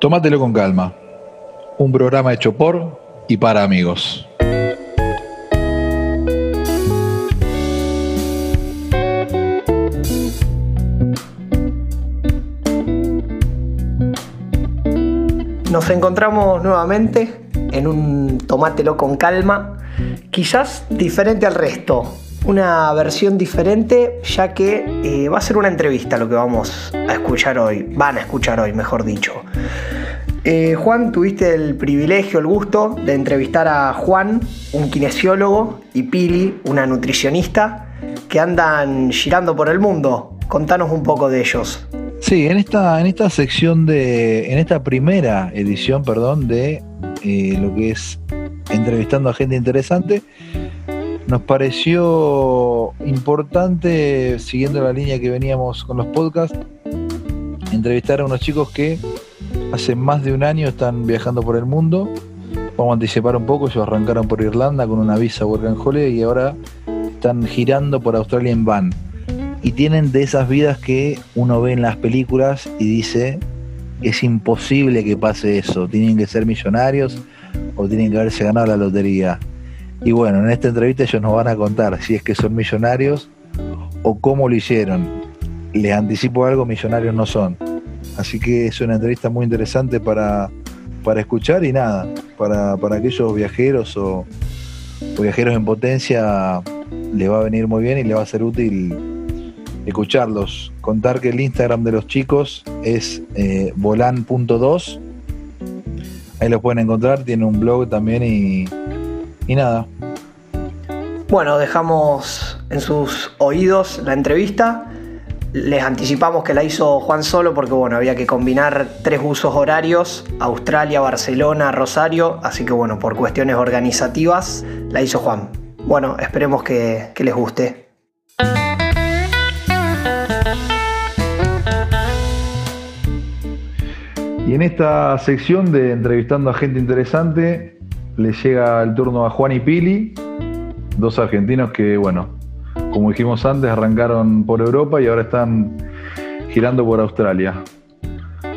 [0.00, 0.92] Tómatelo con calma.
[1.78, 4.26] Un programa hecho por y para amigos.
[15.70, 17.32] Nos encontramos nuevamente
[17.70, 19.78] en un Tomátelo con calma,
[20.32, 22.02] quizás diferente al resto,
[22.44, 27.12] una versión diferente ya que eh, va a ser una entrevista lo que vamos a
[27.12, 29.44] escuchar hoy, van a escuchar hoy, mejor dicho.
[30.44, 34.40] Eh, Juan, tuviste el privilegio, el gusto de entrevistar a Juan,
[34.72, 37.88] un kinesiólogo, y Pili, una nutricionista,
[38.28, 40.38] que andan girando por el mundo.
[40.48, 41.86] Contanos un poco de ellos.
[42.20, 46.82] Sí, en esta, en esta sección de, en esta primera edición, perdón, de
[47.22, 48.18] eh, lo que es
[48.70, 50.22] entrevistando a gente interesante,
[51.26, 56.58] nos pareció importante, siguiendo la línea que veníamos con los podcasts,
[57.72, 58.98] entrevistar a unos chicos que
[59.72, 62.08] hace más de un año están viajando por el mundo.
[62.76, 66.18] Vamos a anticipar un poco, ellos arrancaron por Irlanda con una visa Work and Holiday
[66.18, 66.54] y ahora
[67.10, 68.90] están girando por Australia en van
[69.62, 73.38] y tienen de esas vidas que uno ve en las películas y dice,
[74.02, 77.20] es imposible que pase eso, tienen que ser millonarios
[77.76, 79.38] o tienen que haberse ganado la lotería.
[80.02, 83.28] Y bueno, en esta entrevista ellos nos van a contar si es que son millonarios
[84.02, 85.06] o cómo lo hicieron.
[85.74, 87.69] Les anticipo algo, millonarios no son.
[88.16, 90.50] Así que es una entrevista muy interesante para,
[91.02, 94.26] para escuchar y nada, para, para aquellos viajeros o,
[95.18, 96.60] viajeros en potencia
[97.14, 99.54] les va a venir muy bien y les va a ser útil
[99.86, 100.72] escucharlos.
[100.80, 105.00] Contar que el Instagram de los chicos es eh, volan.2.
[106.40, 108.64] Ahí los pueden encontrar, tiene un blog también y,
[109.46, 109.86] y nada.
[111.28, 114.89] Bueno, dejamos en sus oídos la entrevista.
[115.52, 120.24] Les anticipamos que la hizo Juan solo porque bueno, había que combinar tres usos horarios,
[120.38, 125.48] Australia, Barcelona, Rosario, así que bueno, por cuestiones organizativas la hizo Juan.
[125.84, 127.88] Bueno, esperemos que, que les guste.
[134.46, 137.80] Y en esta sección de entrevistando a gente interesante,
[138.16, 140.14] le llega el turno a Juan y Pili,
[140.96, 142.39] dos argentinos que, bueno,
[142.92, 145.76] como dijimos antes, arrancaron por Europa y ahora están
[146.50, 147.62] girando por Australia.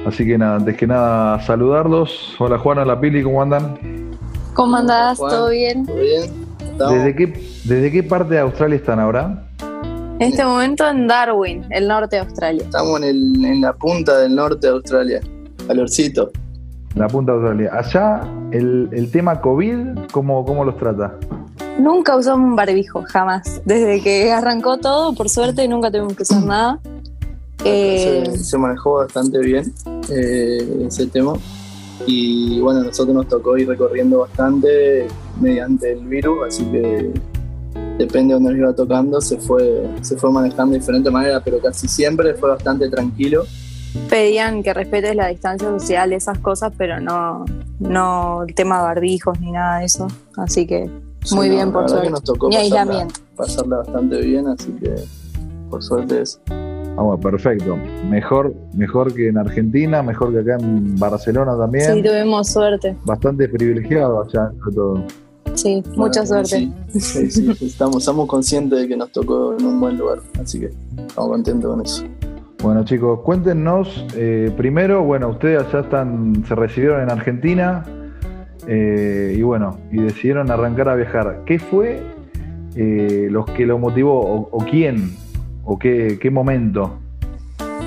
[0.05, 2.35] Así que nada, antes que nada, saludarlos.
[2.39, 3.77] Hola Juan, hola Pili, ¿cómo andan?
[4.53, 5.17] ¿Cómo andás?
[5.17, 5.85] ¿Todo bien?
[5.85, 6.31] ¿Todo bien?
[6.77, 7.27] ¿Desde qué,
[7.66, 9.47] ¿Desde qué parte de Australia están ahora?
[10.19, 12.63] En este momento en Darwin, el norte de Australia.
[12.63, 15.21] Estamos en, el, en la punta del norte de Australia,
[15.67, 16.31] calorcito.
[16.95, 17.71] La punta de Australia.
[17.73, 18.21] Allá,
[18.51, 21.15] el, el tema COVID, ¿cómo, ¿cómo los trata?
[21.79, 23.61] Nunca usamos un barbijo, jamás.
[23.66, 26.79] Desde que arrancó todo, por suerte, nunca tuvimos que usar nada.
[27.66, 29.73] Eh, Se, se manejó bastante bien
[30.09, 31.33] eh, ese tema.
[32.06, 35.07] Y bueno, a nosotros nos tocó ir recorriendo bastante
[35.39, 37.12] mediante el virus, así que
[37.97, 41.59] depende de dónde nos iba tocando, se fue, se fue manejando de diferente manera, pero
[41.59, 43.45] casi siempre fue bastante tranquilo.
[44.09, 47.45] pedían que respetes la distancia social, esas cosas, pero no,
[47.79, 50.07] no el tema de barbijos ni nada de eso.
[50.35, 50.89] Así que
[51.31, 52.09] muy no, bien, por suerte.
[52.09, 53.19] nos tocó Ni pasarla, aislamiento.
[53.35, 54.95] pasarla bastante bien, así que
[55.69, 56.39] por suerte eso.
[56.95, 57.78] Vamos, perfecto.
[58.07, 61.91] Mejor, mejor que en Argentina, mejor que acá en Barcelona también.
[61.91, 62.95] Sí, tuvimos suerte.
[63.06, 65.03] Bastante privilegiado allá entre todo.
[65.56, 66.72] Sí, mucha suerte.
[66.91, 70.59] Sí, sí, sí, estamos, estamos conscientes de que nos tocó en un buen lugar, así
[70.59, 72.03] que estamos contentos con eso.
[72.62, 77.83] Bueno chicos, cuéntenos eh, primero, bueno, ustedes ya están, se recibieron en Argentina
[78.68, 81.41] eh, y bueno, y decidieron arrancar a viajar.
[81.46, 82.01] ¿Qué fue
[82.75, 85.16] eh, los que lo motivó o, o quién
[85.66, 87.00] o qué, qué momento?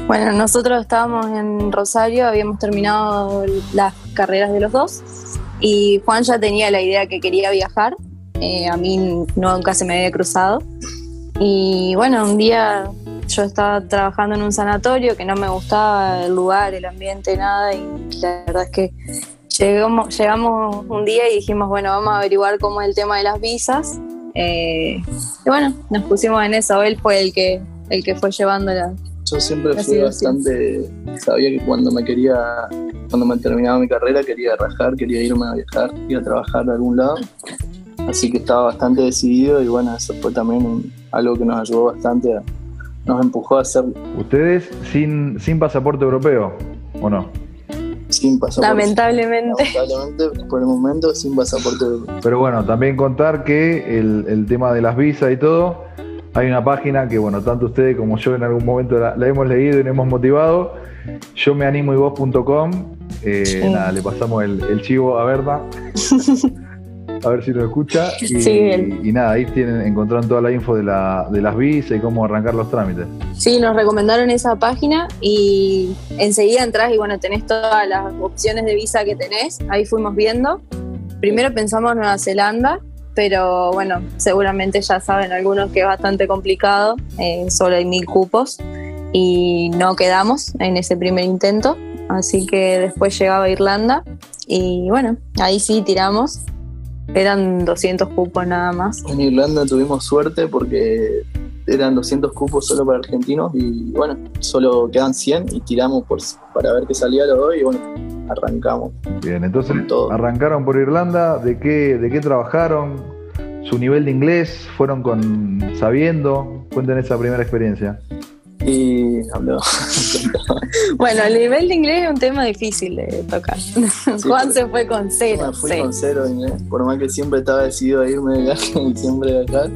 [0.06, 3.44] Bueno, nosotros estábamos en Rosario, habíamos terminado
[3.74, 5.02] las carreras de los dos
[5.60, 7.96] y Juan ya tenía la idea que quería viajar.
[8.40, 10.62] Eh, a mí nunca se me había cruzado.
[11.40, 12.88] Y bueno, un día
[13.26, 17.74] yo estaba trabajando en un sanatorio que no me gustaba el lugar, el ambiente, nada.
[17.74, 17.84] Y
[18.20, 18.92] la verdad es que
[19.58, 23.24] llegamos, llegamos un día y dijimos, bueno, vamos a averiguar cómo es el tema de
[23.24, 23.98] las visas.
[24.34, 24.98] Eh,
[25.44, 26.82] y bueno, nos pusimos en eso.
[26.82, 27.60] Él fue el que,
[27.90, 28.92] el que fue llevando la,
[29.30, 30.88] Yo siempre fui bastante,
[31.18, 32.36] sabía que cuando me quería,
[33.08, 36.72] cuando me terminaba mi carrera quería rajar, quería irme a viajar, ir a trabajar a
[36.74, 37.16] algún lado.
[38.08, 42.34] Así que estaba bastante decidido y bueno, eso fue también algo que nos ayudó bastante,
[42.34, 42.42] a-
[43.04, 43.84] nos empujó a hacer
[44.18, 46.52] ¿Ustedes sin, sin pasaporte europeo
[47.00, 47.30] o no?
[48.16, 48.68] Sin pasaporte.
[48.68, 49.64] lamentablemente.
[49.74, 51.84] Lamentablemente, por el momento, sin pasaporte.
[52.22, 55.84] Pero bueno, también contar que el, el tema de las visas y todo,
[56.34, 59.46] hay una página que, bueno, tanto ustedes como yo en algún momento la, la hemos
[59.48, 60.74] leído y nos hemos motivado,
[61.34, 62.70] yo me animo y vos.com,
[63.22, 65.60] Eh, nada, le pasamos el, el chivo a Berta.
[67.26, 68.12] a ver si lo escucha.
[68.20, 72.00] Y, y, nada, ahí tienen, encontraron toda la info de, la, de las visas y
[72.00, 73.06] cómo arrancar los trámites.
[73.34, 78.74] Sí, nos recomendaron esa página y enseguida entras y bueno, tenés todas las opciones de
[78.74, 79.58] visa que tenés.
[79.68, 80.60] Ahí fuimos viendo.
[81.20, 82.80] Primero pensamos en Nueva Zelanda,
[83.14, 88.58] pero bueno, seguramente ya saben algunos que es bastante complicado, eh, solo hay mil cupos
[89.12, 91.76] y no quedamos en ese primer intento,
[92.08, 94.04] así que después llegaba Irlanda
[94.46, 96.40] y bueno, ahí sí tiramos
[97.14, 99.04] eran 200 cupos nada más.
[99.08, 101.22] En Irlanda tuvimos suerte porque
[101.66, 106.20] eran 200 cupos solo para argentinos y bueno, solo quedan 100 y tiramos por,
[106.54, 107.80] para ver qué salía los dos y bueno,
[108.28, 108.92] arrancamos.
[109.22, 109.76] Bien, entonces
[110.10, 113.16] arrancaron por Irlanda, ¿de qué, de qué trabajaron?
[113.64, 114.68] ¿Su nivel de inglés?
[114.76, 116.66] ¿Fueron con sabiendo?
[116.72, 117.98] Cuenten esa primera experiencia.
[118.64, 119.60] Y habló.
[120.96, 123.58] bueno, el nivel de inglés es un tema difícil de tocar.
[124.22, 125.48] Juan se fue con cero.
[125.48, 126.52] Me fui con cero inglés.
[126.68, 129.70] Por más que siempre estaba decidido a irme de viaje y siempre de acá.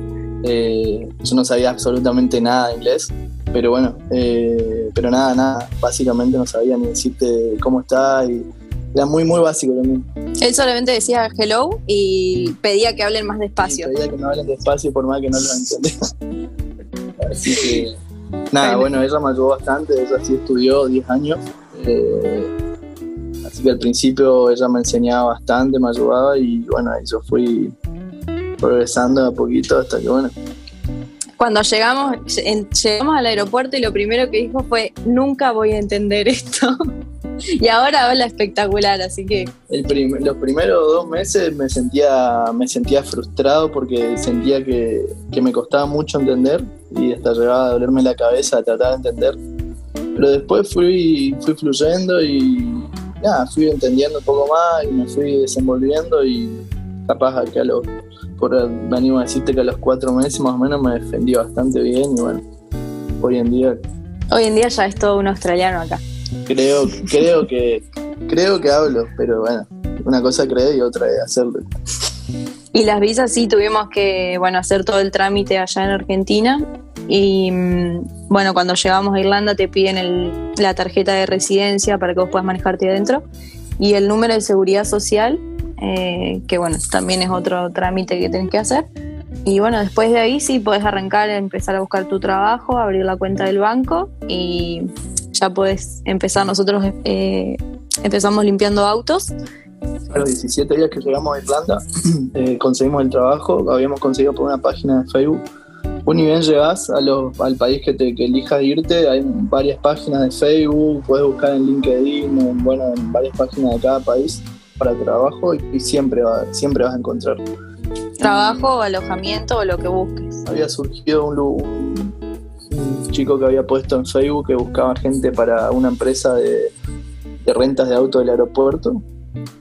[0.44, 3.08] Eh, yo no sabía absolutamente nada de inglés.
[3.52, 5.68] Pero bueno, eh, pero nada, nada.
[5.80, 8.44] Básicamente no sabía ni decirte cómo está y
[8.94, 10.04] era muy, muy básico también.
[10.40, 13.88] Él solamente decía hello y pedía que hablen más despacio.
[13.88, 16.40] pedía que me hablen despacio por más que no lo entendía.
[17.30, 17.94] Así que
[18.52, 21.38] Nada, bueno, ella me ayudó bastante, ella sí estudió 10 años.
[21.84, 22.46] Eh,
[23.46, 27.72] así que al principio ella me enseñaba bastante, me ayudaba y bueno, ahí yo fui
[28.58, 30.30] progresando a poquito hasta que bueno.
[31.36, 36.28] Cuando llegamos, llegamos al aeropuerto y lo primero que dijo fue, nunca voy a entender
[36.28, 36.76] esto.
[37.48, 39.48] y ahora habla espectacular, así que...
[39.68, 45.86] los primeros dos meses me sentía, me sentía frustrado porque sentía que, que me costaba
[45.86, 46.64] mucho entender
[46.96, 49.36] y hasta llegaba a dolerme la cabeza a tratar de entender.
[50.14, 52.68] Pero después fui, fui fluyendo y
[53.22, 56.48] nada, fui entendiendo un poco más y me fui desenvolviendo y
[57.06, 57.80] capaz que a los,
[58.38, 61.34] por, me animo a decirte que a los cuatro meses más o menos me defendí
[61.34, 62.42] bastante bien y bueno,
[63.22, 63.78] hoy en día...
[64.32, 65.98] Hoy en día ya es todo un australiano acá.
[66.46, 67.82] Creo, creo que
[68.28, 69.66] creo que hablo, pero bueno,
[70.04, 71.60] una cosa creer y otra es hacerlo.
[72.72, 76.58] Y las visas sí tuvimos que bueno hacer todo el trámite allá en Argentina
[77.08, 82.20] y mm, bueno cuando llegamos a Irlanda te piden la tarjeta de residencia para que
[82.20, 83.24] vos puedas manejarte adentro
[83.80, 85.40] y el número de seguridad social
[85.82, 88.86] eh, que bueno también es otro trámite que tenés que hacer
[89.44, 93.16] y bueno después de ahí sí podés arrancar empezar a buscar tu trabajo abrir la
[93.16, 94.82] cuenta del banco y
[95.40, 96.46] ya puedes empezar.
[96.46, 97.56] Nosotros eh,
[98.02, 99.32] empezamos limpiando autos.
[100.14, 101.78] A los 17 días que llegamos a Irlanda,
[102.34, 105.40] eh, conseguimos el trabajo, habíamos conseguido por una página de Facebook.
[106.04, 109.78] Un y bien llegas a los, al país que, te, que elijas irte, hay varias
[109.78, 114.42] páginas de Facebook, puedes buscar en LinkedIn, bueno, en varias páginas de cada país
[114.78, 116.22] para trabajo y, siempre,
[116.52, 117.36] siempre vas a encontrar.
[118.18, 120.44] Trabajo, alojamiento o lo que busques.
[120.46, 122.19] Había surgido un, un
[123.10, 126.72] chico que había puesto en Facebook que buscaba gente para una empresa de,
[127.46, 129.02] rentas de auto del aeropuerto,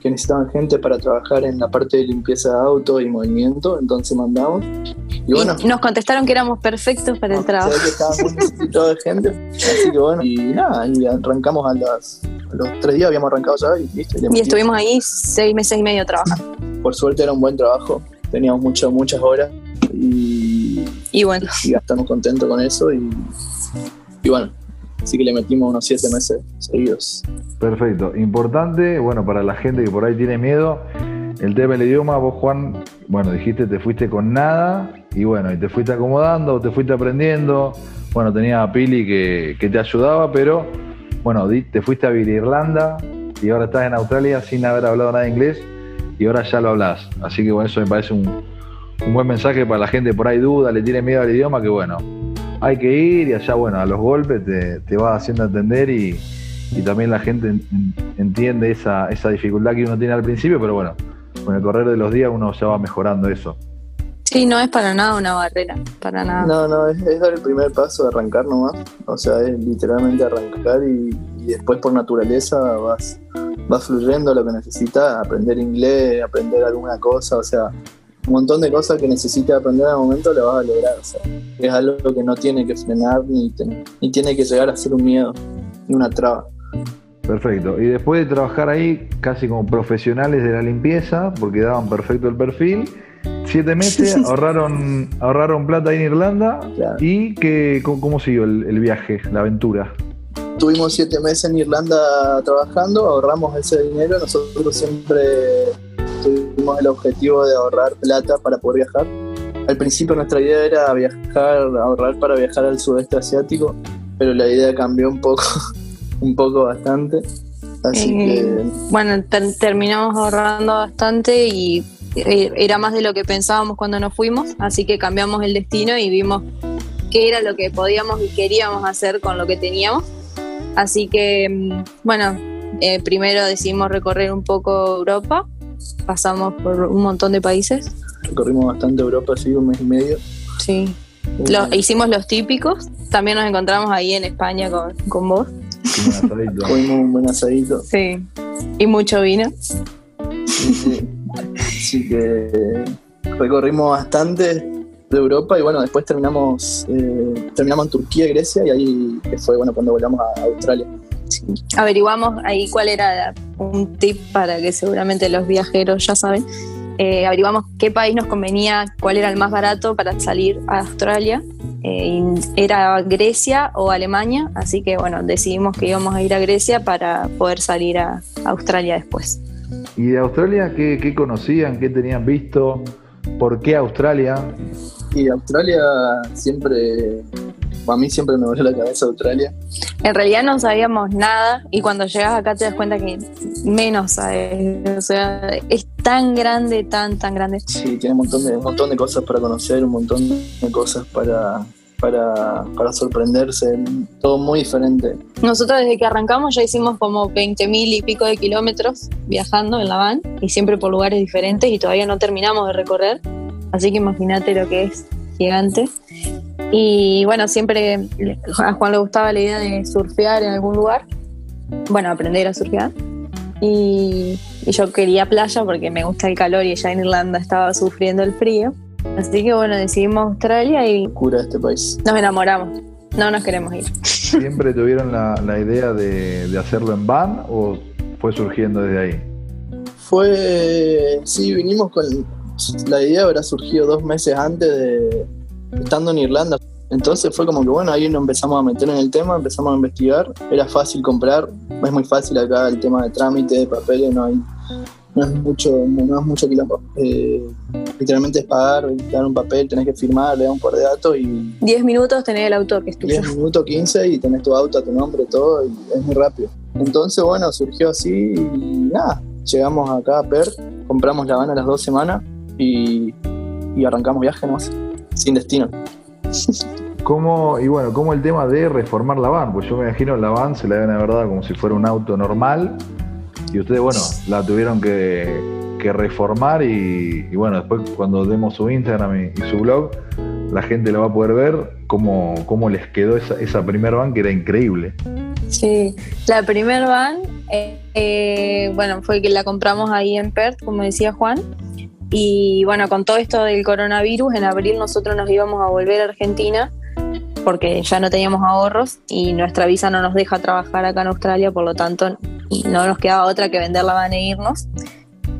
[0.00, 4.16] que necesitaban gente para trabajar en la parte de limpieza de auto y movimiento, entonces
[4.16, 4.64] mandamos.
[5.08, 5.56] Y bueno.
[5.64, 7.72] nos contestaron que éramos perfectos para el trabajo.
[7.82, 12.68] que estábamos necesitados de gente, así que bueno, y nada, y arrancamos a, las, los
[12.80, 14.18] tres días, habíamos arrancado ya y listo.
[14.32, 16.56] Y, estuvimos ahí seis meses y medio trabajando.
[16.82, 19.50] Por suerte era un buen trabajo, teníamos mucho, muchas horas
[19.92, 20.49] y,
[21.12, 21.46] y bueno.
[21.64, 23.10] Y estamos contentos con eso y,
[24.22, 24.50] y bueno,
[25.02, 27.22] así que le metimos unos siete meses seguidos.
[27.58, 28.14] Perfecto.
[28.16, 30.80] Importante, bueno, para la gente que por ahí tiene miedo,
[31.40, 35.56] el tema del idioma, vos Juan, bueno, dijiste te fuiste con nada y bueno, y
[35.56, 37.72] te fuiste acomodando, te fuiste aprendiendo.
[38.12, 40.66] Bueno, tenía a Pili que, que te ayudaba, pero
[41.22, 42.96] bueno, te fuiste a vivir a Irlanda
[43.42, 45.62] y ahora estás en Australia sin haber hablado nada de inglés
[46.18, 47.08] y ahora ya lo hablas.
[47.22, 48.42] Así que bueno, eso me parece un,
[49.06, 51.68] un buen mensaje para la gente por ahí duda, le tiene miedo al idioma, que
[51.68, 51.98] bueno,
[52.60, 56.18] hay que ir y allá, bueno, a los golpes te, te va haciendo entender y,
[56.84, 57.52] también la gente
[58.16, 60.94] entiende esa, esa dificultad que uno tiene al principio, pero bueno,
[61.44, 63.56] con el correr de los días uno ya va mejorando eso.
[64.24, 66.46] Sí, no es para nada una barrera, para nada.
[66.46, 68.74] No, no, es, dar el primer paso, de arrancar nomás.
[69.06, 73.18] O sea, es literalmente arrancar y, y después por naturaleza vas,
[73.68, 77.70] vas fluyendo lo que necesitas, aprender inglés, aprender alguna cosa, o sea,
[78.30, 80.94] un montón de cosas que necesitas aprender en el momento lo vas a lograr.
[81.00, 81.20] O sea,
[81.58, 83.52] es algo que no tiene que frenar ni,
[84.00, 85.32] ni tiene que llegar a ser un miedo
[85.88, 86.46] ni una traba.
[87.22, 87.80] Perfecto.
[87.80, 92.36] Y después de trabajar ahí casi como profesionales de la limpieza, porque daban perfecto el
[92.36, 92.88] perfil,
[93.46, 96.60] siete meses ahorraron, ahorraron plata ahí en Irlanda.
[97.00, 99.92] ¿Y que, cómo, siguió el, viaje, la aventura?
[100.58, 105.18] tuvimos siete meses en Irlanda trabajando, ahorramos ese dinero, nosotros siempre
[106.22, 109.06] tuvimos el objetivo de ahorrar plata para poder viajar.
[109.68, 113.74] Al principio nuestra idea era viajar, ahorrar para viajar al sudeste asiático,
[114.18, 115.42] pero la idea cambió un poco,
[116.20, 117.18] un poco bastante.
[117.84, 121.84] Así Eh, que Bueno, ter- terminamos ahorrando bastante y
[122.16, 125.96] eh, era más de lo que pensábamos cuando nos fuimos, así que cambiamos el destino
[125.96, 126.42] y vimos
[127.10, 130.04] qué era lo que podíamos y queríamos hacer con lo que teníamos.
[130.76, 132.36] Así que, mm, bueno,
[132.80, 135.46] eh, primero decidimos recorrer un poco Europa,
[136.06, 137.90] pasamos por un montón de países,
[138.22, 140.16] recorrimos bastante Europa, así un mes y medio.
[140.58, 140.94] sí.
[141.48, 146.66] Lo- hicimos los típicos, también nos encontramos ahí en España con, con vos, Un asadito.
[146.66, 147.82] Comimos un buen asadito.
[147.82, 148.26] sí.
[148.78, 149.50] y mucho vino.
[150.46, 151.08] Sí, sí.
[151.58, 152.84] Así que
[153.38, 159.20] recorrimos bastante de Europa y bueno, después terminamos eh, terminamos en Turquía, Grecia y ahí
[159.38, 160.86] fue bueno cuando volvamos a Australia.
[161.76, 166.44] averiguamos ahí cuál era un tip para que seguramente los viajeros ya saben.
[166.98, 171.42] Eh, averiguamos qué país nos convenía, cuál era el más barato para salir a Australia.
[171.82, 172.22] Eh,
[172.56, 177.28] era Grecia o Alemania, así que bueno, decidimos que íbamos a ir a Grecia para
[177.38, 179.40] poder salir a Australia después.
[179.96, 181.78] ¿Y de Australia qué, qué conocían?
[181.78, 182.82] ¿Qué tenían visto?
[183.38, 184.36] ¿Por qué Australia?
[185.14, 185.80] Y Australia
[186.34, 187.22] siempre,
[187.92, 189.52] a mí siempre me voló la cabeza Australia.
[190.02, 193.18] En realidad no sabíamos nada y cuando llegas acá te das cuenta que
[193.64, 194.88] menos sabes.
[194.96, 197.60] O sea, es tan grande, tan, tan grande.
[197.60, 201.06] Sí, tiene un montón de, un montón de cosas para conocer, un montón de cosas
[201.06, 201.64] para,
[202.00, 203.78] para, para sorprenderse,
[204.20, 205.16] todo muy diferente.
[205.42, 209.88] Nosotros desde que arrancamos ya hicimos como 20 mil y pico de kilómetros viajando en
[209.88, 213.20] la van y siempre por lugares diferentes y todavía no terminamos de recorrer.
[213.72, 215.06] Así que imagínate lo que es
[215.38, 215.88] gigante.
[216.72, 218.08] Y bueno, siempre
[218.58, 221.04] a Juan le gustaba la idea de surfear en algún lugar.
[221.88, 222.92] Bueno, aprender a surfear.
[223.60, 227.74] Y, y yo quería playa porque me gusta el calor y allá en Irlanda estaba
[227.74, 228.72] sufriendo el frío.
[229.18, 231.98] Así que bueno, decidimos Australia y Cura este país.
[232.04, 232.82] nos enamoramos.
[233.16, 233.84] No nos queremos ir.
[234.04, 237.76] ¿Siempre tuvieron la, la idea de, de hacerlo en van o
[238.20, 239.22] fue surgiendo desde ahí?
[239.96, 242.04] Fue, sí, vinimos con,
[242.88, 245.26] la idea habrá surgido dos meses antes de,
[245.72, 246.58] estando en Irlanda.
[246.90, 249.76] Entonces fue como que bueno, ahí nos empezamos a meter en el tema, empezamos a
[249.76, 250.32] investigar.
[250.50, 251.48] Era fácil comprar,
[251.84, 254.34] es muy fácil acá el tema de trámite, de papeles, no hay,
[255.14, 256.80] no es mucho, no es mucho quilombo.
[256.96, 257.48] Eh,
[257.98, 261.16] literalmente es pagar, dan un papel, tenés que firmar, le dan un par de datos
[261.16, 263.20] y 10 minutos tenés el auto que es tuyo.
[263.20, 266.48] 10 minutos, 15 y tenés tu auto, tu nombre, todo, y es muy rápido.
[266.74, 270.54] Entonces, bueno, surgió así y nada, llegamos acá a Perth,
[270.88, 272.22] compramos la van a las dos semanas
[272.58, 273.14] y,
[273.76, 274.70] y arrancamos viaje nomás,
[275.20, 275.68] sin destino.
[277.02, 279.52] ¿Cómo, y bueno, ¿cómo el tema de reformar la van?
[279.52, 281.86] Pues yo me imagino la van se la deben haber dado como si fuera un
[281.86, 282.76] auto normal
[283.52, 288.70] y ustedes, bueno, la tuvieron que, que reformar y, y bueno, después cuando demos su
[288.70, 289.90] Instagram y, y su blog,
[290.52, 294.14] la gente lo va a poder ver cómo, cómo les quedó esa, esa primer van
[294.14, 294.94] que era increíble.
[295.48, 295.96] Sí,
[296.28, 297.16] la primer van,
[297.50, 301.40] eh, eh, bueno, fue que la compramos ahí en Perth, como decía Juan.
[302.10, 306.04] Y bueno, con todo esto del coronavirus, en abril nosotros nos íbamos a volver a
[306.04, 306.70] Argentina
[307.44, 311.50] porque ya no teníamos ahorros y nuestra visa no nos deja trabajar acá en Australia,
[311.50, 312.18] por lo tanto
[312.64, 314.68] no nos quedaba otra que vender la van e irnos.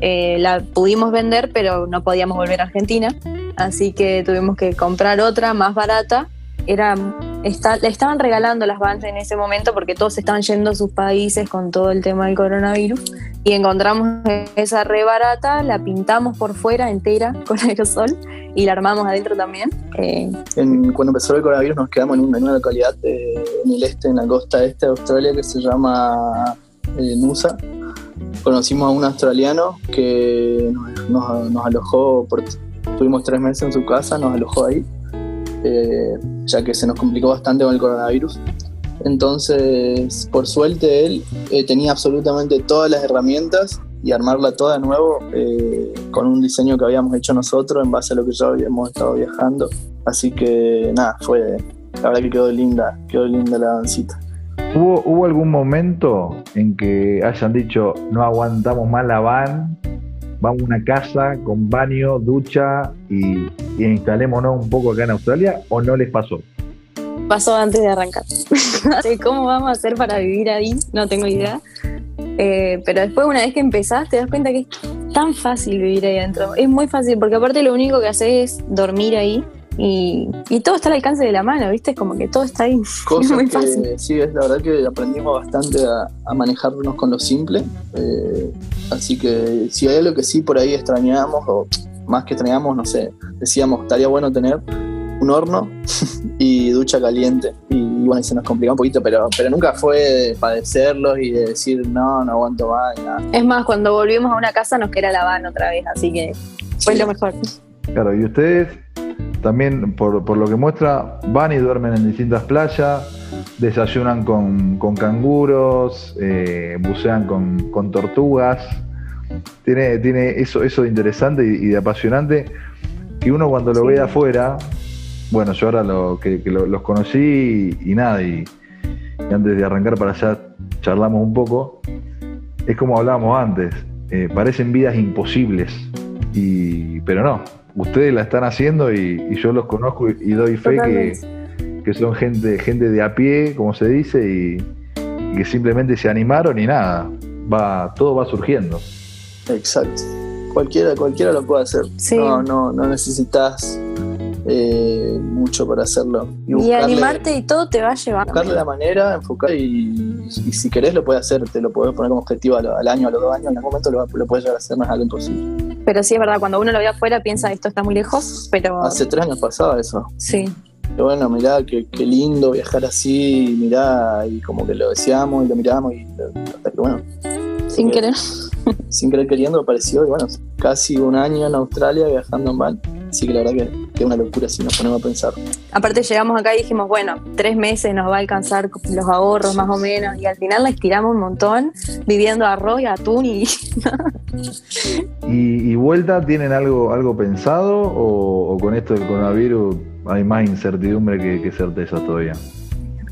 [0.00, 3.14] Eh, la pudimos vender, pero no podíamos volver a Argentina,
[3.56, 6.28] así que tuvimos que comprar otra más barata.
[6.66, 6.94] Era,
[7.42, 10.90] está, le estaban regalando las vans en ese momento porque todos estaban yendo a sus
[10.90, 13.00] países con todo el tema del coronavirus
[13.44, 14.20] y encontramos
[14.56, 18.16] esa re barata, la pintamos por fuera entera con aerosol
[18.54, 19.70] y la armamos adentro también.
[19.98, 23.72] Eh, En- cuando empezó el coronavirus nos quedamos en una, en una localidad eh, en
[23.72, 26.56] el este, en la costa este de Australia que se llama
[26.98, 27.56] eh, Nusa.
[28.42, 32.42] Conocimos a un australiano que nos, nos- nos alojó, por,
[32.98, 34.84] tuvimos tres meses en su casa, nos alojó ahí,
[35.64, 38.38] eh, ya que se nos complicó bastante con el coronavirus.
[39.04, 45.18] Entonces, por suerte, él eh, tenía absolutamente todas las herramientas y armarla toda de nuevo
[45.32, 48.88] eh, con un diseño que habíamos hecho nosotros en base a lo que ya habíamos
[48.88, 49.68] estado viajando.
[50.06, 51.56] Así que nada, fue,
[52.02, 54.18] la verdad que quedó linda, quedó linda la dancita.
[54.74, 59.78] ¿Hubo, ¿Hubo algún momento en que hayan dicho no aguantamos más la van,
[60.40, 63.46] vamos a una casa con baño, ducha y,
[63.78, 66.40] y instalémonos un poco acá en Australia o no les pasó?
[67.30, 68.24] pasó antes de arrancar.
[69.22, 70.74] ¿Cómo vamos a hacer para vivir ahí?
[70.92, 71.60] No tengo idea.
[72.18, 76.04] Eh, pero después, una vez que empezás, te das cuenta que es tan fácil vivir
[76.04, 76.56] ahí adentro.
[76.56, 79.44] Es muy fácil, porque aparte lo único que haces es dormir ahí
[79.82, 81.94] y, y todo está al alcance de la mano, ¿viste?
[81.94, 82.78] Como que todo está ahí.
[83.06, 83.82] Cosas muy que fácil.
[83.96, 87.64] sí, es la verdad que aprendimos bastante a, a manejarnos con lo simple.
[87.94, 88.52] eh,
[88.90, 91.66] así que si hay algo que sí por ahí extrañamos, o
[92.06, 94.60] más que extrañamos, no sé, decíamos, estaría bueno tener
[95.20, 95.68] un horno
[96.38, 97.54] y ducha caliente.
[97.70, 101.30] Y bueno, y se nos complicó un poquito, pero, pero nunca fue de padecerlos y
[101.30, 102.98] de decir, no, no aguanto más.
[102.98, 103.22] y nada.
[103.32, 106.32] Es más, cuando volvimos a una casa nos queda la van otra vez, así que
[106.80, 106.98] fue Sí.
[107.00, 107.32] lo mejor.
[107.92, 108.68] Claro, y ustedes
[109.42, 113.08] también, por, por lo que muestra, van y duermen en distintas playas,
[113.58, 118.58] desayunan con, con canguros, eh, bucean con, con tortugas.
[119.64, 122.46] Tiene, tiene eso, eso de interesante y, y de apasionante
[123.20, 123.86] que uno cuando lo Sí.
[123.86, 124.56] ve de afuera,
[125.30, 128.44] bueno, yo ahora lo, que, que lo- los conocí y, y nada, y,
[129.30, 130.38] y antes de arrancar para allá
[130.80, 131.80] charlamos un poco,
[132.66, 133.74] es como hablábamos antes,
[134.10, 135.72] eh, parecen vidas imposibles,
[136.34, 137.42] y, pero no,
[137.74, 141.94] ustedes la están haciendo y, y yo los conozco y, y doy fe que, que
[141.94, 144.56] son gente, gente de a pie, como se dice, y,
[145.32, 147.10] y que simplemente se animaron y nada,
[147.52, 148.80] va, todo va surgiendo.
[149.48, 150.02] Exacto.
[150.52, 151.82] Cualquiera, cualquiera lo puede hacer.
[151.96, 152.16] Sí.
[152.16, 153.78] No, no, no necesitas
[154.46, 156.26] eh, mucho para hacerlo.
[156.46, 158.32] Y buscarle- animarte y todo te va llevando.
[158.32, 162.08] buscarle la manera, enfocar y, y si querés lo puedes hacer, te lo puedes poner
[162.08, 164.44] como objetivo al, al año, a los dos años, en algún momento lo, lo puedes
[164.44, 165.69] llegar a hacer, no es algo imposible.
[165.90, 168.80] Pero sí es verdad, cuando uno lo ve afuera piensa esto está muy lejos, pero
[168.80, 170.06] Hace tres años pasaba eso.
[170.18, 170.44] sí.
[170.82, 175.48] Pero bueno, mirá, qué, qué lindo viajar así, mirá, y como que lo deseamos y
[175.48, 176.06] lo miramos y
[176.54, 177.00] hasta que bueno,
[177.74, 178.14] Sin querer.
[178.88, 180.26] sin querer queriendo apareció y bueno,
[180.58, 182.80] casi un año en Australia viajando en van.
[183.08, 185.32] Así que la verdad que, que es una locura si nos ponemos a pensar.
[185.72, 189.68] Aparte llegamos acá y dijimos, bueno, tres meses nos va a alcanzar los ahorros más
[189.68, 190.16] o menos.
[190.20, 191.72] Y al final la estiramos un montón,
[192.06, 193.44] viviendo arroz y atún y
[195.28, 200.48] ¿Y, y vuelta tienen algo, algo pensado o, o con esto del coronavirus hay más
[200.48, 202.34] incertidumbre que, que certeza todavía?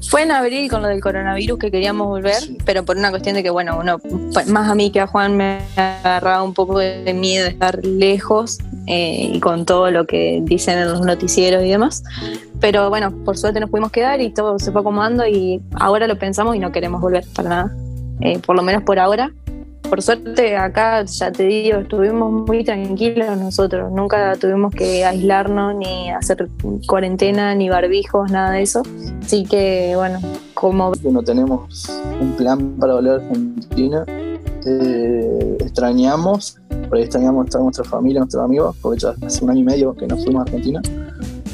[0.09, 2.57] Fue en abril con lo del coronavirus que queríamos volver, Sí.
[2.65, 3.99] pero por una cuestión de que, bueno, uno,
[4.47, 8.59] más a mí que a Juan me agarraba un poco de miedo de estar lejos
[8.87, 12.03] eh, y con todo lo que dicen en los noticieros y demás.
[12.61, 16.19] Pero bueno, por suerte nos pudimos quedar y todo se fue acomodando y ahora lo
[16.19, 17.77] pensamos y no queremos volver para nada.
[18.21, 19.31] Eh, por lo menos por ahora.
[19.89, 23.91] Por suerte acá, ya te digo, estuvimos muy tranquilos nosotros.
[23.91, 26.49] Nunca tuvimos que aislarnos ni hacer
[26.87, 28.83] cuarentena ni barbijos, nada de eso.
[29.23, 30.21] Así que bueno,
[30.53, 31.89] como no tenemos
[32.21, 34.05] un plan para volver a Argentina.
[34.67, 39.61] Eh, extrañamos, por ahí extrañamos estar nuestra familia, nuestros amigos, porque ya hace un año
[39.61, 40.83] y medio que nos fuimos a Argentina.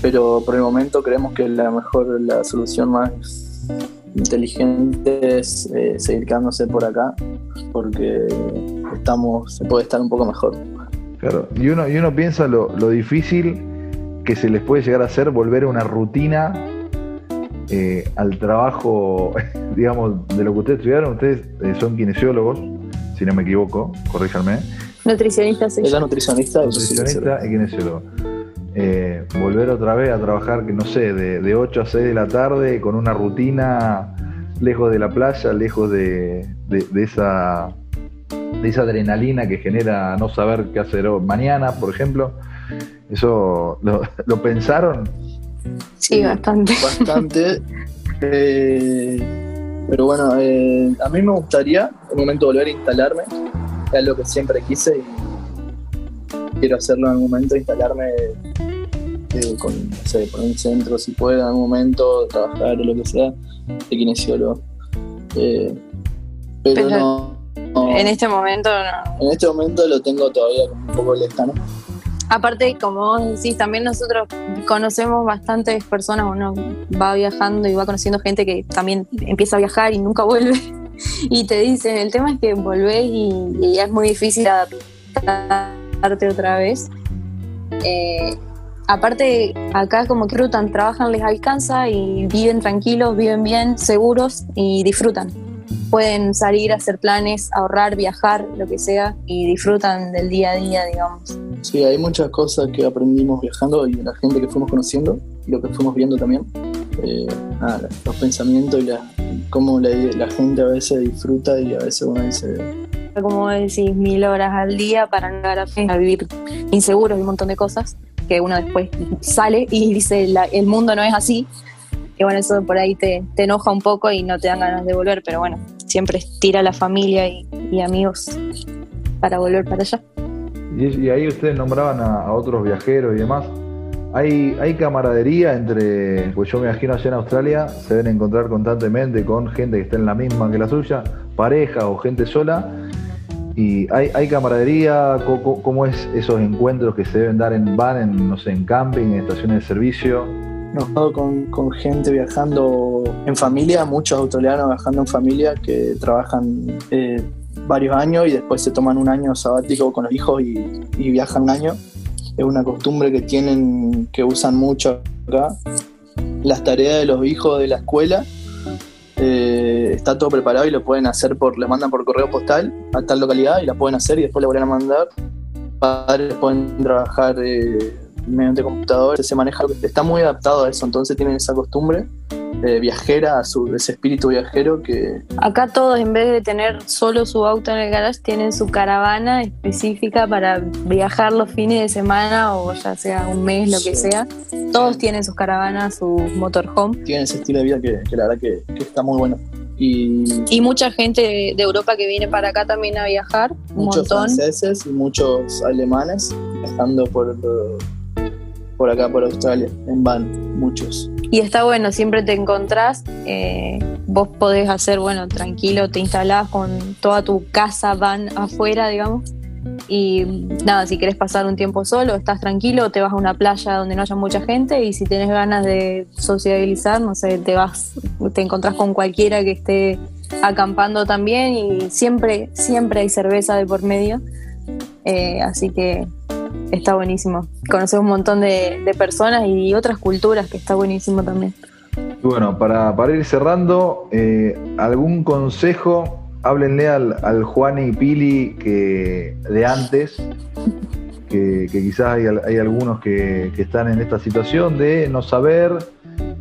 [0.02, 3.12] Pero por el momento creemos que la mejor, la solución más
[4.14, 7.14] inteligente es eh, seguir quedándose por acá,
[7.72, 8.26] porque
[8.94, 10.56] estamos, se puede estar un poco mejor.
[11.18, 13.60] Claro, y uno, y uno piensa lo, lo difícil
[14.24, 16.52] que se les puede llegar a hacer volver a una rutina
[17.70, 19.32] eh, al trabajo,
[19.76, 21.14] digamos, de lo que ustedes estudiaron.
[21.14, 22.58] Ustedes eh, son kinesiólogos,
[23.16, 24.58] si no me equivoco, corríjanme,
[25.04, 26.00] nutricionista Ella yo.
[26.00, 28.02] nutricionista, nutricionista y kinesiólogo.
[28.76, 32.14] Eh, volver otra vez a trabajar, que no sé, de, de 8 a 6 de
[32.14, 34.14] la tarde con una rutina
[34.60, 37.68] lejos de la playa, lejos de, de- de esa,
[38.62, 42.32] de esa adrenalina que genera no saber qué hacer hoy- mañana, por ejemplo.
[43.10, 45.08] ¿Eso lo, lo pensaron?
[45.98, 46.72] Sí, bastante.
[46.82, 47.62] bastante.
[48.20, 49.18] Eh,
[49.88, 53.22] pero bueno, eh, a mí me gustaría en un momento volver a instalarme.
[53.88, 55.13] Es algo que siempre quise y
[56.64, 58.06] quiero hacerlo en algún momento, instalarme
[59.34, 62.94] eh, con, no sé, por un centro si puedo en algún momento, trabajar o lo
[62.94, 63.34] que sea,
[63.66, 64.62] de kinesiólogo.
[65.36, 65.74] Eh,
[66.62, 67.36] pero Pero no,
[67.74, 69.26] no, En este momento no.
[69.26, 71.52] en este momento lo tengo todavía como un poco lejano.
[72.30, 74.26] Aparte, como vos decís, también nosotros
[74.66, 76.54] conocemos bastantes personas, uno
[76.98, 80.54] va viajando y va conociendo gente que también empieza a viajar y nunca vuelve.
[81.28, 84.46] Y te dicen, el tema es que volvés y, y es muy difícil
[86.04, 86.90] adaptarte otra vez.
[87.84, 88.36] Eh,
[88.86, 94.82] aparte, acá como que disfrutan, trabajan, les alcanza y viven tranquilos, viven bien, seguros y
[94.82, 95.30] disfrutan.
[95.90, 100.84] Pueden salir hacer planes, ahorrar, viajar, lo que sea, y disfrutan del día a día,
[100.86, 101.38] digamos.
[101.62, 105.68] Sí, hay muchas cosas que aprendimos viajando y la gente que fuimos conociendo lo que
[105.68, 106.44] fuimos viendo también.
[107.02, 107.26] Eh,
[108.04, 109.00] los pensamientos y la,
[109.50, 112.56] cómo la, la gente a veces disfruta y a veces uno dice,
[113.22, 116.26] como decís, mil horas al día para no llegar a, a vivir
[116.70, 117.96] inseguros y un montón de cosas
[118.28, 118.88] que uno después
[119.20, 121.46] sale y dice, la- el mundo no es así.
[122.16, 124.94] Y bueno, eso por ahí te, enoja un poco y no te dan ganas de
[124.94, 128.38] volver, pero bueno, siempre estira la familia y, amigos
[129.20, 130.00] para volver para allá.
[130.78, 133.44] Y, ahí ustedes nombraban a, a otros viajeros y demás.
[134.12, 139.24] hay, hay camaradería entre, pues yo me imagino allá en Australia, se deben encontrar constantemente
[139.24, 141.02] con gente que está en la misma que la suya,
[141.36, 142.70] pareja o gente sola.
[143.56, 145.16] Y hay, hay camaradería,
[145.62, 149.12] ¿cómo, es esos encuentros que se deben dar en van, en, no sé, en camping,
[149.12, 150.26] en estaciones de servicio?
[150.74, 157.22] Nos con, con, gente viajando en familia, muchos australianos viajando en familia que trabajan eh,
[157.68, 161.50] varios años y después se toman un año sabático con los hijos y viajan un
[161.50, 161.74] año
[162.36, 165.56] es una costumbre que tienen, que usan mucho acá.
[166.42, 168.24] Las tareas de los hijos de la escuela
[169.16, 173.02] eh, está todo preparado y lo pueden hacer por, le mandan por correo postal a
[173.02, 175.08] tal localidad y la pueden hacer y después le vuelven a mandar.
[175.78, 177.96] Padres pueden trabajar eh,
[178.26, 182.06] mediante computador, se maneja, está muy adaptado a eso, entonces tienen esa costumbre
[182.80, 185.22] viajera, a su, ese espíritu viajero que...
[185.38, 189.42] Acá todos en vez de tener solo su auto en el garage, tienen su caravana
[189.42, 194.26] específica para viajar los fines de semana o ya sea un mes, lo que sea.
[194.72, 196.96] Todos tienen sus caravanas, su motorhome.
[197.04, 199.38] Tienen ese estilo de vida que, la verdad que, está muy bueno.
[199.76, 203.52] Y, y, mucha gente de, Europa que viene para acá también a viajar.
[203.74, 207.36] muchos franceses y muchos alemanes viajando por,
[208.76, 211.10] por acá, por Australia, en van, muchos.
[211.30, 216.96] Y está bueno, siempre te encontrás, eh, vos podés hacer, bueno, tranquilo, te instalás con
[217.00, 219.32] toda tu casa, van afuera, digamos.
[219.88, 220.24] Y
[220.64, 223.96] nada, si querés pasar un tiempo solo, estás tranquilo, te vas a una playa donde
[223.96, 227.92] no haya mucha gente y si tenés ganas de sociabilizar, no sé, te vas,
[228.34, 229.98] te encontrás con cualquiera que esté
[230.42, 234.20] acampando también y siempre, siempre hay cerveza de por medio.
[235.04, 236.06] Eh, así que
[236.70, 237.46] está buenísimo.
[237.70, 241.54] Conocer un montón de, personas y otras culturas, que está buenísimo también.
[242.22, 246.20] Bueno, para, para ir cerrando, eh, ¿algún consejo?
[246.42, 250.16] Háblenle al, al Juan y Pili que, de antes,
[251.28, 255.78] que, quizás hay, algunos que, que, están en esta situación de no saber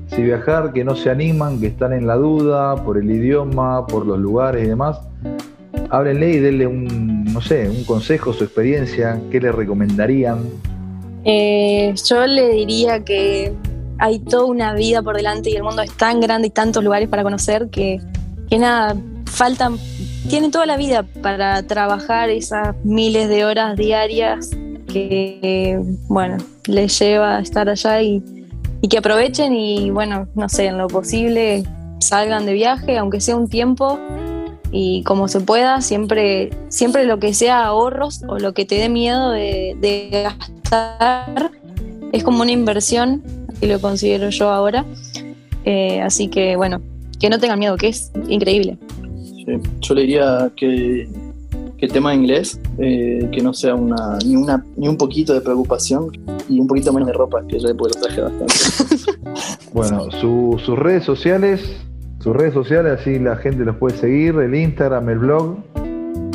[0.08, 4.06] si viajar, que no se animan, que están en la duda por el idioma, por
[4.06, 5.00] los lugares y demás
[5.94, 10.50] háblenle y denle un, no sé, un consejo, su experiencia, ¿qué le recomendarían?
[11.26, 13.54] Eh, yo le diría que
[13.98, 17.10] hay toda una vida por delante y el mundo es tan grande y tantos lugares
[17.10, 18.00] para conocer que,
[18.50, 19.78] que nada, faltan,
[20.30, 24.52] tienen toda la vida para trabajar esas miles de horas diarias
[24.92, 28.22] que, bueno, les lleva a estar allá y,
[28.82, 31.64] y que aprovechen y, bueno, no sé, en lo posible
[32.00, 33.98] salgan de viaje, aunque sea un tiempo,
[34.76, 38.90] y como se pueda, siempre, siempre lo que sea ahorros o lo que te dé
[38.90, 41.52] miedo de, gastar
[42.12, 43.22] es como una inversión,
[43.62, 44.84] y lo considero yo ahora.
[45.64, 46.82] Eh, así que bueno,
[47.20, 48.80] que no tengan miedo, que es increíble.
[49.80, 51.08] yo le diría que,
[51.78, 55.36] que el tema de inglés, eh, que no sea una ni, una ni un poquito
[55.36, 56.12] de preocupación
[56.50, 58.56] y un poquito menos de ropa, que yo después lo traje bastante.
[59.72, 61.62] bueno, sus redes sociales
[62.24, 65.58] sus redes sociales, así la gente los puede seguir, el Instagram, el blog.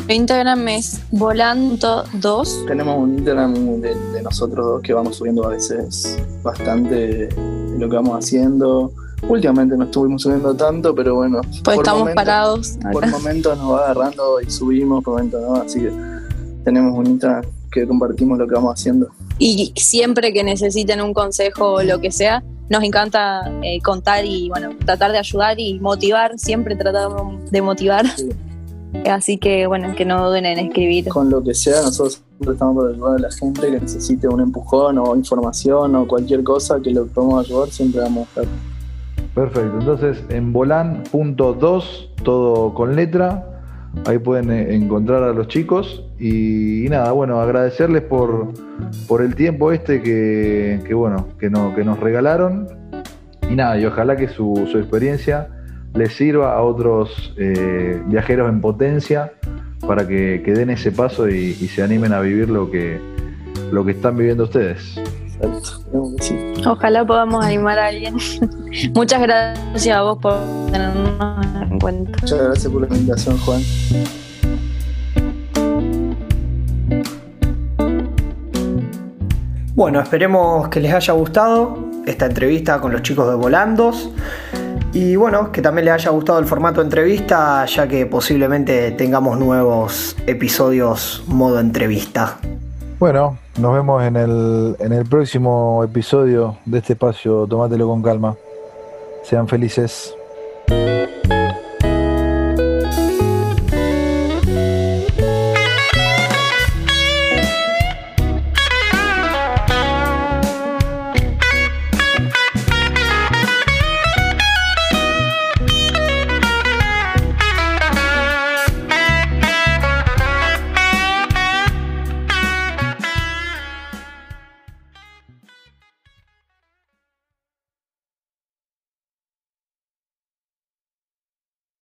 [0.07, 2.67] El Instagram es volando2.
[2.67, 7.95] Tenemos un Instagram de, nosotros dos que vamos subiendo a veces bastante de lo que
[7.95, 8.91] vamos haciendo.
[9.27, 11.41] Últimamente no estuvimos subiendo tanto, pero bueno.
[11.63, 12.77] Pues estamos parados.
[12.91, 15.55] Por momentos nos va agarrando y subimos, por momentos no.
[15.55, 15.91] Así que
[16.65, 19.07] tenemos un Instagram que compartimos lo que vamos haciendo.
[19.39, 24.49] Y siempre que necesiten un consejo o lo que sea, nos encanta eh, contar y
[24.49, 28.05] bueno, tratar de ayudar y motivar, siempre tratamos de motivar.
[29.09, 31.07] Así que bueno, que no duden en escribir.
[31.09, 34.41] Con lo que sea, nosotros siempre estamos por ayudar a la gente que necesite un
[34.41, 38.45] empujón o información o cualquier cosa que lo podamos ayudar, siempre vamos a estar.
[39.35, 43.58] Perfecto, entonces en volan.2, todo con letra,
[44.05, 48.53] ahí pueden eh, encontrar a los chicos y, nada, bueno, agradecerles por,
[49.07, 52.67] por el tiempo este que, que bueno, que, no, que nos regalaron
[53.49, 55.47] y nada, y ojalá que su, su experiencia
[55.93, 59.31] les sirva a otros eh, viajeros en potencia
[59.87, 62.99] para que, den ese paso y, y, se animen a vivir lo que,
[63.71, 64.99] lo que están viviendo ustedes.
[66.67, 68.17] Ojalá podamos animar a alguien.
[68.93, 70.37] Muchas gracias a vos por
[70.71, 73.61] tenernos Muchas gracias por la invitación, Juan.
[79.75, 84.11] Bueno, esperemos que les haya gustado esta entrevista con los chicos de Volandos.
[84.91, 89.37] Y bueno, que también les haya gustado el formato de entrevista, ya que posiblemente tengamos
[89.39, 92.39] nuevos episodios modo entrevista.
[92.99, 97.47] Bueno, nos vemos en el, en el próximo episodio de este espacio.
[97.47, 98.35] Tómatelo con calma.
[99.23, 100.13] Sean felices.